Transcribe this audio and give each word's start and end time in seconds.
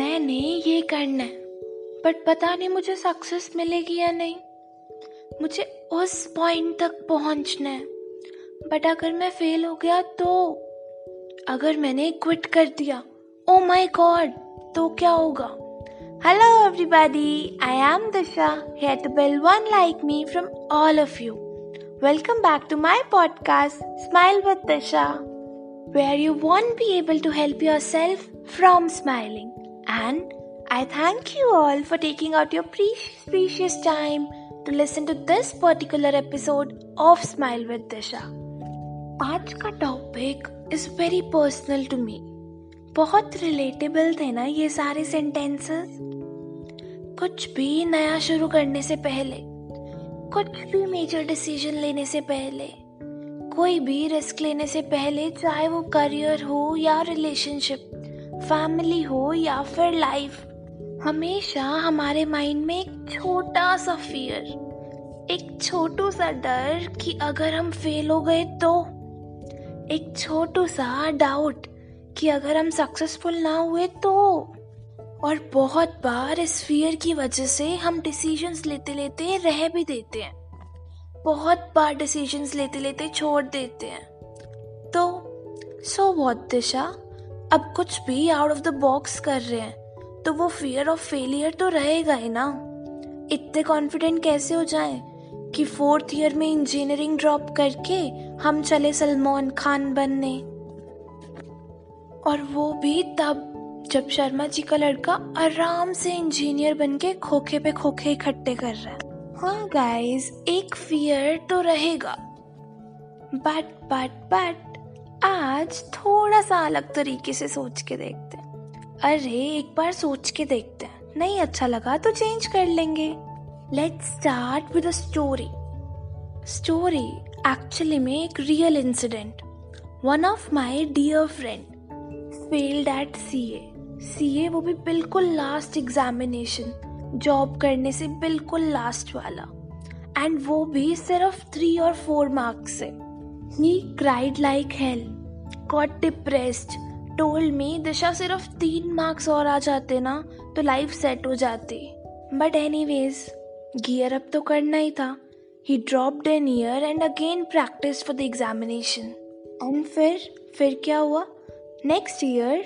मैंने 0.00 0.62
ये 0.66 0.80
करना 0.80 1.22
है 1.22 1.36
बट 2.04 2.24
पता 2.26 2.54
नहीं 2.54 2.68
मुझे 2.68 2.96
सक्सेस 2.96 3.50
मिलेगी 3.56 3.98
या 3.98 4.10
नहीं। 4.10 4.36
मुझे 5.42 5.88
उस 5.92 6.26
पॉइंट 6.26 6.78
तक 6.78 7.06
पहुँचना 7.08 7.70
है। 7.70 7.80
बट 8.70 8.86
अगर 8.86 9.12
मैं 9.12 9.30
फेल 9.30 9.64
हो 9.64 9.74
गया 9.74 10.02
तो 10.02 10.52
अगर 11.48 11.76
मैंने 11.76 12.10
क्विट 12.10 12.46
कर 12.46 12.64
दिया 12.64 13.02
ओ 13.48 13.58
माई 13.58 13.86
गॉड 13.86 14.28
तो 14.74 14.88
क्या 14.88 15.10
होगा? 15.10 15.48
Hello 16.28 16.66
everybody 16.66 17.58
I 17.62 17.76
am 17.76 18.10
Disha 18.10 18.66
hate 18.82 19.06
bell 19.06 19.38
one 19.38 19.68
like 19.70 19.96
me 20.04 20.24
from 20.24 20.44
all 20.72 21.00
of 21.00 21.22
you 21.22 21.34
welcome 22.02 22.34
back 22.34 22.62
to 22.70 22.76
my 22.76 22.98
podcast 23.12 23.76
smile 23.76 24.42
with 24.42 24.56
Disha 24.56 25.18
where 25.88 26.20
you 26.20 26.34
won't 26.34 26.74
be 26.74 26.98
able 26.98 27.18
to 27.18 27.30
help 27.30 27.62
yourself 27.78 28.36
from 28.56 28.88
smiling 28.88 29.59
And 29.90 30.32
I 30.70 30.84
thank 30.84 31.34
you 31.34 31.50
all 31.52 31.82
for 31.82 31.98
taking 31.98 32.34
out 32.34 32.52
your 32.52 32.62
precious, 32.64 33.24
precious 33.26 33.80
time 33.80 34.28
to 34.64 34.70
listen 34.72 35.04
to 35.06 35.14
this 35.14 35.52
particular 35.52 36.10
episode 36.10 36.84
of 36.96 37.24
Smile 37.24 37.66
with 37.66 37.88
Disha. 37.88 38.22
आज 39.22 39.52
का 39.62 39.70
topic 39.80 40.46
is 40.72 40.88
very 40.98 41.20
personal 41.32 41.84
to 41.86 41.96
me 41.96 42.18
बहुत 42.96 43.36
relatable 43.42 44.14
थे 44.20 44.30
ना 44.32 44.44
ये 44.44 44.68
सारे 44.68 45.04
sentences 45.04 45.98
कुछ 47.20 47.48
भी 47.54 47.84
नया 47.84 48.18
शुरू 48.28 48.48
करने 48.48 48.82
से 48.82 48.96
पहले 49.08 49.42
कुछ 50.34 50.64
भी 50.72 50.84
मेजर 50.86 51.26
डिसीज़न 51.26 51.80
लेने 51.80 52.06
से 52.06 52.20
पहले 52.30 52.68
कोई 53.56 53.78
भी 53.80 54.06
रिस्क 54.08 54.40
लेने 54.40 54.66
से 54.66 54.82
पहले 54.94 55.30
चाहे 55.42 55.68
वो 55.68 55.82
करियर 55.94 56.42
हो 56.42 56.76
या 56.76 57.00
रिलेशनशिप 57.08 57.89
फैमिली 58.40 59.02
हो 59.02 59.32
या 59.32 59.62
फिर 59.62 59.92
लाइफ 59.92 60.44
हमेशा 61.04 61.62
हमारे 61.62 62.24
माइंड 62.24 62.64
में 62.64 62.80
एक 62.80 63.06
छोटा 63.10 63.76
सा 63.76 63.94
फियर 63.94 64.70
एक 65.30 65.58
छोटू 65.62 66.10
सा 66.10 66.30
डर 66.30 66.86
कि 67.00 67.18
अगर 67.22 67.54
हम 67.54 67.70
फेल 67.70 68.10
हो 68.10 68.20
गए 68.20 68.44
तो 68.44 68.82
एक 69.94 70.14
छोटू 70.18 70.66
सा 70.66 71.10
डाउट 71.10 71.66
कि 72.18 72.28
अगर 72.28 72.56
हम 72.56 72.70
सक्सेसफुल 72.70 73.36
ना 73.36 73.56
हुए 73.56 73.86
तो। 73.86 74.12
और 75.24 75.50
बहुत 75.54 75.88
बार 75.88 76.40
इस 76.40 76.64
फियर 76.64 76.94
की 76.94 77.14
वजह 77.14 77.46
से 77.46 77.76
हम 77.76 78.00
डिसीजंस 78.00 78.66
लेते 78.66 78.94
लेते 78.94 79.36
रह 79.36 79.68
भी 79.68 79.84
देते 79.84 80.22
हैं। 80.22 80.34
बहुत 81.24 81.72
बार 81.74 81.94
डिसीजंस 81.94 82.54
लेते 82.54 82.78
लेते 82.78 83.08
छोड़ 83.08 83.44
देते 83.44 83.86
हैं। 83.86 84.04
तो 84.90 85.22
सो 85.84 86.12
वॉट 86.12 86.36
दिशा? 86.36 86.94
अब 87.52 87.72
कुछ 87.76 88.00
भी 88.06 88.28
आउट 88.28 88.50
ऑफ़ 88.50 88.60
द 88.60 88.68
बॉक्स 88.68 89.20
कर 89.20 89.40
रहे 89.40 89.60
हैं 89.60 90.22
तो 90.22 90.32
वो 90.32 90.48
फियर 90.48 90.88
ऑफ़ 90.88 91.08
फेलियर 91.08 91.54
तो 91.54 91.68
रहेगा 91.68 92.14
ही 92.14 92.28
ना। 92.28 92.46
इतने 93.32 93.62
कॉन्फिडेंट 93.62 94.22
कैसे 94.22 94.54
हो 94.54 94.64
जाए 94.64 95.00
कि 95.54 95.64
फोर्थ 95.64 96.14
ईयर 96.14 96.34
में 96.34 96.46
इंजीनियरिंग 96.46 97.18
ड्रॉप 97.18 97.50
करके 97.56 97.98
हम 98.42 98.62
चले 98.62 98.92
सलमान 98.92 99.50
खान 99.50 99.92
बनने? 99.94 100.36
और 102.30 102.42
वो 102.52 102.72
भी 102.72 103.02
तब, 103.02 103.84
जब 103.90 104.08
शर्मा 104.08 104.46
जी 104.46 104.62
का 104.62 104.76
लड़का 104.76 105.12
आराम 105.36 105.92
से 105.92 106.12
इंजीनियर 106.12 106.74
बन 106.74 106.96
के 106.98 107.12
खोखे 107.14 107.58
पे 107.58 107.72
खोखे 107.72 108.12
इकट्ठे 108.12 108.54
कर 108.54 108.74
रहा 108.74 108.94
है। 108.94 108.98
हाँ 109.40 109.68
गाइस 109.68 110.32
एक 110.48 110.74
फियर 110.74 111.46
तो 111.50 111.60
रहेगा। 111.60 112.16
बट 113.34 113.78
बट 113.84 114.10
बट 114.32 114.69
आज 115.24 115.82
थोड़ा 115.92 116.42
सा 116.42 116.58
अलग 116.58 116.94
तरीके 116.94 117.32
से 117.32 117.48
सोच 117.48 117.82
के 117.82 117.96
देखते 117.96 118.36
हैं। 118.36 118.72
अरे, 119.02 119.30
एक 119.30 119.74
बार 119.76 119.92
सोच 119.92 120.30
के 120.30 120.44
देखते 120.44 120.86
हैं। 120.86 121.00
नहीं 121.16 121.40
अच्छा 121.40 121.66
लगा 121.66 121.96
तो 121.96 122.10
चेंज 122.10 122.46
कर 122.46 122.66
लेंगे। 122.66 123.16
Let's 123.72 124.04
start 124.04 124.64
with 124.74 124.86
a 124.86 124.90
story 124.90 125.48
story 126.46 127.08
actually 127.46 127.98
में 127.98 128.24
एक 128.24 128.40
real 128.40 128.76
incident 128.76 129.42
one 130.04 130.24
of 130.24 130.54
my 130.54 130.84
dear 130.84 131.26
friend 131.26 131.64
failed 132.32 132.88
at 132.88 133.16
CA 133.16 133.70
CA 134.00 134.48
वो 134.48 134.60
भी 134.60 134.74
बिल्कुल 134.74 135.24
लास्ट 135.24 135.76
एग्जामिनेशन 135.76 136.80
जॉब 137.14 137.60
करने 137.60 137.92
से 137.92 138.08
बिल्कुल 138.08 138.60
लास्ट 138.60 139.14
वाला। 139.14 139.42
एंड 140.24 140.40
वो 140.46 140.64
भी 140.64 140.96
सिर्फ़ 140.96 141.44
थ्री 141.44 141.78
और 141.78 141.94
फोर 141.94 142.28
मार्क्स 142.28 142.72
से। 142.72 143.09
He 143.52 143.80
cried 143.98 144.38
like 144.40 144.72
hell 144.72 145.00
got 145.70 146.00
depressed 146.00 146.68
told 147.18 147.54
me 147.54 147.78
Disha 147.78 148.12
सिर्फ़ 148.12 148.48
तीन 148.50 148.92
मार्क्स 148.92 149.28
और 149.28 149.46
आ 149.46 149.58
जाते 149.58 149.98
ना 150.00 150.22
तो 150.56 150.62
लाइफ 150.62 150.90
सेट 150.90 151.26
हो 151.26 151.34
जाती. 151.34 151.78
But 152.34 152.56
any 152.56 152.84
ways 152.84 153.24
gear 153.76 154.14
up 154.14 154.26
तो 154.32 154.40
करना 154.40 154.76
ही 154.76 154.90
था। 154.90 155.16
He 155.68 155.76
dropped 155.78 156.26
an 156.26 156.48
year 156.48 156.84
and 156.84 157.02
again 157.02 157.44
practice 157.44 158.04
for 158.04 158.16
the 158.16 158.20
examination 158.20 159.12
and 159.62 159.84
फिर 159.84 160.28
फिर 160.58 160.80
क्या 160.84 160.98
हुआ? 160.98 161.26
Next 161.86 162.24
year 162.24 162.64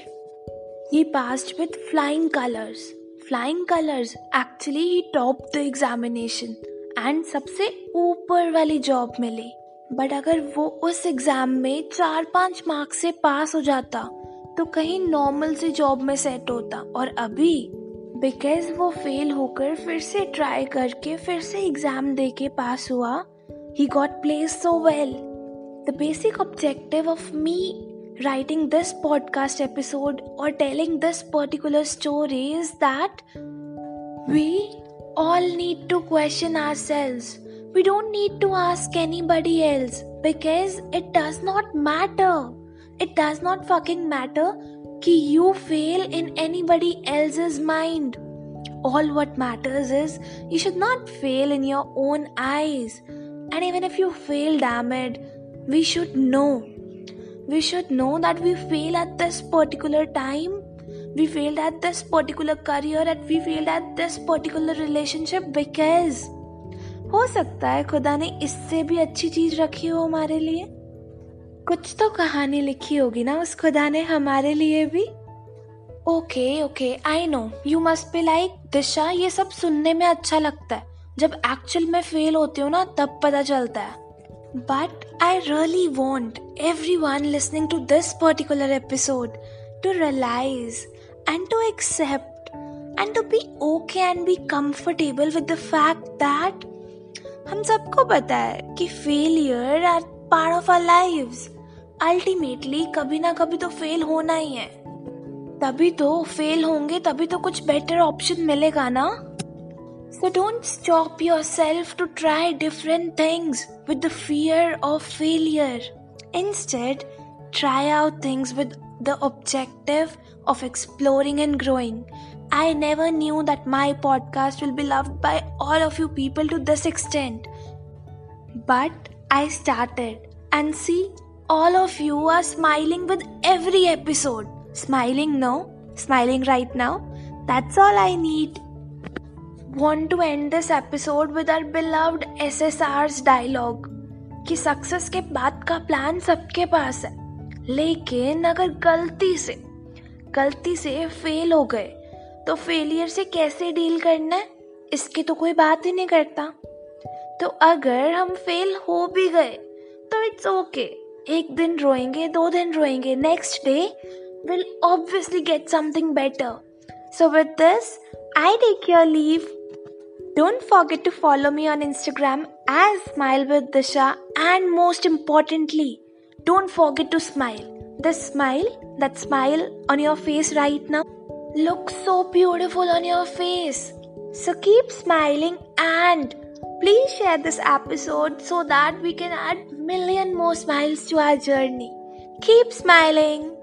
he 0.92 1.04
passed 1.04 1.60
with 1.60 1.80
flying 1.90 2.30
colours 2.30 2.88
flying 3.28 3.66
colours 3.66 4.14
actually 4.36 4.88
he 4.88 5.02
top 5.14 5.50
the 5.54 5.56
examination 5.56 6.56
and 6.98 7.24
सबसे 7.24 7.92
ऊपर 7.96 8.50
वाली 8.50 8.78
जॉब 8.78 9.12
मिली। 9.20 9.52
बट 9.92 10.12
अगर 10.12 10.40
वो 10.40 10.66
उस 10.66 11.06
एग्ज़ाम 11.06 11.50
में 11.50 11.88
चार 11.88 12.24
पाँच 12.24 12.62
मार्क्स 12.68 12.96
से 12.96 13.10
पास 13.10 13.54
हो 13.54 13.60
जाता 13.60 14.02
तो 14.58 14.64
कहीं 14.64 15.00
नॉर्मल 15.00 15.54
से 15.54 15.68
जॉब 15.68 16.02
में 16.02 16.16
सेट 16.16 16.50
होता 16.50 16.78
और 16.96 17.14
अभी 17.18 17.70
बिकॉज़ 18.16 18.72
वो 18.72 18.90
फेल 18.90 19.30
होकर 19.30 19.74
फिर 19.74 20.00
से 20.00 20.20
ट्राई 20.20 20.64
करके, 20.64 21.16
फिर 21.16 21.40
से 21.40 21.58
एग्ज़ाम 21.58 22.14
दे 22.14 22.30
के 22.30 22.48
पास 22.48 22.90
हुआ 22.90 23.24
he 23.78 23.86
got 23.86 24.10
place 24.10 24.62
so 24.62 24.80
well 24.80 25.12
the 25.88 25.94
basic 25.98 26.40
objective 26.40 27.08
of 27.08 27.36
me 27.36 27.90
writing 28.22 28.60
this 28.68 28.90
podcast 29.04 29.60
episode 29.60 30.20
or 30.38 30.50
telling 30.58 30.92
this 31.00 31.22
particular 31.22 31.84
story 31.84 32.52
is 32.52 32.68
that 32.82 33.22
we 34.28 34.48
all 35.16 35.48
need 35.56 35.88
to 35.88 36.00
question 36.00 36.56
ourselves. 36.56 37.43
We 37.74 37.82
don't 37.82 38.12
need 38.12 38.40
to 38.40 38.54
ask 38.54 38.96
anybody 38.96 39.64
else 39.64 40.04
because 40.22 40.80
it 40.92 41.12
does 41.12 41.42
not 41.42 41.74
matter. 41.74 42.50
It 43.00 43.16
does 43.16 43.42
not 43.42 43.66
fucking 43.66 44.08
matter 44.08 44.52
कि 45.04 45.14
you 45.30 45.54
fail 45.54 46.02
in 46.02 46.32
anybody 46.38 47.02
else's 47.06 47.58
mind. 47.58 48.16
All 48.84 49.12
what 49.12 49.36
matters 49.36 49.90
is 49.90 50.20
you 50.50 50.58
should 50.58 50.76
not 50.76 51.08
fail 51.08 51.50
in 51.50 51.64
your 51.64 51.92
own 51.96 52.28
eyes. 52.36 53.02
And 53.08 53.64
even 53.64 53.82
if 53.82 53.98
you 53.98 54.12
fail, 54.12 54.58
damn 54.58 54.92
it, 54.92 55.18
we 55.66 55.82
should 55.82 56.14
know 56.16 56.68
we 57.48 57.60
should 57.60 57.90
know 57.90 58.18
that 58.18 58.40
we 58.40 58.54
fail 58.54 58.96
at 58.96 59.18
this 59.18 59.42
particular 59.42 60.06
time 60.06 60.62
we 61.16 61.26
failed 61.26 61.58
at 61.58 61.80
this 61.82 62.02
particular 62.02 62.56
career 62.56 63.02
and 63.06 63.28
we 63.28 63.40
failed 63.40 63.68
at 63.68 63.96
this 63.96 64.18
particular 64.18 64.74
relationship 64.74 65.52
because 65.52 66.28
हो 67.14 67.26
सकता 67.26 67.70
है 67.70 67.84
खुदा 67.84 68.16
ने 68.16 68.28
इससे 68.42 68.82
भी 68.82 68.98
अच्छी 68.98 69.28
चीज़ 69.28 69.60
रखी 69.60 69.86
हो 69.86 70.00
हमारे 70.02 70.38
लिए। 70.38 70.64
कुछ 71.68 71.94
तो 71.98 72.08
कहानी 72.10 72.60
लिखी 72.60 72.96
होगी 72.96 73.24
ना 73.24 73.40
उस 73.40 73.54
खुदा 73.54 73.88
ने 73.88 74.02
हमारे 74.02 74.54
लिए 74.54 74.84
भी। 74.86 75.04
Okay 76.08 76.62
okay 76.62 76.94
I 77.06 77.26
know 77.26 77.48
you 77.66 77.80
must 77.80 78.06
be 78.06 78.22
like 78.22 78.50
Disha, 78.72 79.10
ये 79.10 79.30
सब 79.30 79.50
सुनने 79.50 79.94
में 79.94 80.06
अच्छा 80.06 80.38
लगता 80.38 80.76
है। 80.76 80.92
जब 81.18 81.34
एक्चुअल 81.46 81.86
में 81.86 82.00
फेल 82.02 82.36
होते 82.36 82.60
हो 82.60 82.68
ना, 82.68 82.84
तब 82.98 83.20
पता 83.22 83.42
चलता 83.42 83.80
है। 83.80 84.02
But 84.56 85.22
I 85.22 85.38
really 85.38 85.86
want 85.88 86.38
every 86.60 86.96
one 86.96 87.24
listening 87.26 87.68
to 87.70 87.78
this 87.86 88.12
particular 88.12 88.72
episode 88.72 89.36
to 89.82 89.92
realize 89.92 90.84
and 91.30 91.48
to 91.50 91.60
accept 91.68 92.50
and 93.00 93.14
to 93.14 93.22
be 93.22 93.46
okay 93.62 94.00
and 94.00 94.24
be 94.26 94.36
comfortable 94.50 95.30
with 95.30 95.50
the 95.52 95.54
fact 95.54 96.06
that 96.22 96.64
हम 97.48 97.62
सबको 97.62 98.04
पता 98.04 98.36
है 98.36 98.74
कि 98.78 98.86
failure 98.88 99.84
are 99.84 100.00
part 100.30 100.54
of 100.54 100.70
our 100.70 100.82
life 100.82 101.48
ultimately 102.02 102.84
कभी 102.94 103.18
ना 103.18 103.32
कभी 103.32 103.56
तो 103.56 103.68
fail 103.68 104.02
होना 104.02 104.34
ही 104.34 104.54
है। 104.54 104.66
तभी 105.58 105.90
तो 105.90 106.22
फेल 106.22 106.64
होंगे, 106.64 107.00
तभी 107.00 107.26
तो 107.26 107.38
कुछ 107.38 107.62
बेटर 107.64 107.98
ऑप्शन 107.98 108.42
मिलेगा 108.42 108.88
ना। 108.88 109.06
So 110.12 110.28
don't 110.28 110.64
stop 110.64 111.22
yourself 111.42 111.96
to 111.96 112.04
try 112.04 112.52
different 112.52 113.18
things 113.18 113.66
with 113.88 113.98
the 113.98 114.08
fear 114.08 114.74
of 114.84 115.10
failure 115.10 115.90
in 116.34 116.46
instead 116.46 117.02
try 117.54 117.88
out 117.90 118.24
things 118.24 118.54
with 118.54 118.74
the 119.02 119.18
objective 119.22 120.10
of 120.48 120.64
exploring 120.64 121.40
and 121.40 121.56
growing 121.56 122.02
I 122.53 122.73
never 122.73 123.11
knew 123.11 123.43
that 123.43 123.67
my 123.67 123.93
podcast 123.93 124.61
will 124.61 124.71
be 124.71 124.83
loved 124.83 125.21
by 125.21 125.43
all 125.59 125.81
of 125.89 125.99
you 125.99 126.07
people 126.07 126.47
to 126.47 126.59
this 126.59 126.85
extent. 126.85 127.47
But 128.65 128.91
I 129.31 129.47
started, 129.47 130.17
and 130.51 130.75
see, 130.75 131.11
all 131.49 131.75
of 131.75 131.99
you 131.99 132.27
are 132.27 132.43
smiling 132.43 133.07
with 133.07 133.23
every 133.43 133.87
episode. 133.87 134.47
Smiling 134.73 135.39
now, 135.39 135.69
smiling 135.95 136.43
right 136.43 136.73
now 136.75 137.09
That's 137.49 137.79
all 137.79 137.97
I 137.97 138.13
need. 138.13 138.59
Want 139.75 140.11
to 140.11 140.21
end 140.21 140.53
this 140.53 140.69
episode 140.69 141.31
with 141.31 141.49
our 141.49 141.63
beloved 141.63 142.25
SSR's 142.47 143.21
dialogue 143.29 143.87
कि 144.47 144.55
success 144.55 145.09
के 145.09 145.21
बाद 145.33 145.63
का 145.67 145.77
plan 145.87 146.19
सबके 146.27 146.65
पास 146.65 147.03
है 147.05 147.11
लेकिन 147.69 148.43
अगर 148.43 148.69
गलती 148.85 149.37
से 149.37 149.53
गलती 150.35 150.75
से 150.75 150.93
फेल 151.23 151.53
हो 151.53 151.63
गए 151.63 152.02
तो 152.46 152.54
फेलियर 152.54 153.08
से 153.08 153.24
कैसे 153.24 153.72
डील 153.72 154.00
करना 154.00 154.36
है? 154.36 154.48
इसकी 154.92 155.22
तो 155.22 155.34
कोई 155.34 155.52
बात 155.52 155.86
ही 155.86 155.92
नहीं 155.92 156.06
करता। 156.06 156.52
तो 157.40 157.46
अगर 157.46 158.12
हम 158.12 158.28
फेल 158.28 158.74
हो 158.76 159.06
भी 159.06 159.28
गए 159.28 159.52
तो 160.12 160.22
इट्स 160.22 160.46
ओके 160.46 160.80
okay. 160.80 161.30
एक 161.30 161.56
दिन 161.56 161.78
रोएँगे, 161.78 162.28
दो 162.28 162.48
दिन 162.50 162.72
रोएँगे 162.72 163.16
next 163.16 163.64
day 163.64 163.80
will 164.48 164.80
obviously 164.84 165.40
get 165.40 165.68
something 165.68 166.10
better 166.10 166.52
so 167.18 167.28
with 167.28 167.46
this 167.46 167.98
I 168.36 168.56
take 168.56 168.90
your 168.90 169.06
leave 169.06 169.48
don't 170.36 170.62
forget 170.62 171.04
to 171.04 171.10
follow 171.10 171.50
me 171.50 171.68
on 171.68 171.82
Instagram 171.82 172.42
as 172.70 173.00
smile 173.00 173.44
with 173.44 173.62
Disha 173.62 174.16
and 174.38 174.68
most 174.68 175.06
importantly 175.06 176.00
don't 176.46 176.68
forget 176.68 177.10
to 177.10 177.18
smile 177.18 177.60
the 178.00 178.10
smile 178.10 178.68
that 178.84 179.16
smile 179.16 179.84
on 179.90 180.00
your 180.00 180.16
face 180.16 180.52
right 180.52 180.90
ना 180.90 181.04
looks 181.54 181.94
so 182.04 182.30
beautiful 182.30 182.82
on 182.82 183.04
your 183.04 183.26
face. 183.26 183.92
So 184.32 184.54
keep 184.54 184.90
smiling 184.90 185.58
and 185.78 186.34
please 186.80 187.12
share 187.14 187.38
this 187.38 187.60
episode 187.62 188.42
so 188.42 188.64
that 188.64 189.00
we 189.00 189.14
can 189.14 189.32
add 189.32 189.70
million 189.72 190.34
more 190.36 190.54
smiles 190.54 191.06
to 191.06 191.18
our 191.18 191.36
journey. 191.36 191.92
Keep 192.42 192.72
smiling. 192.72 193.54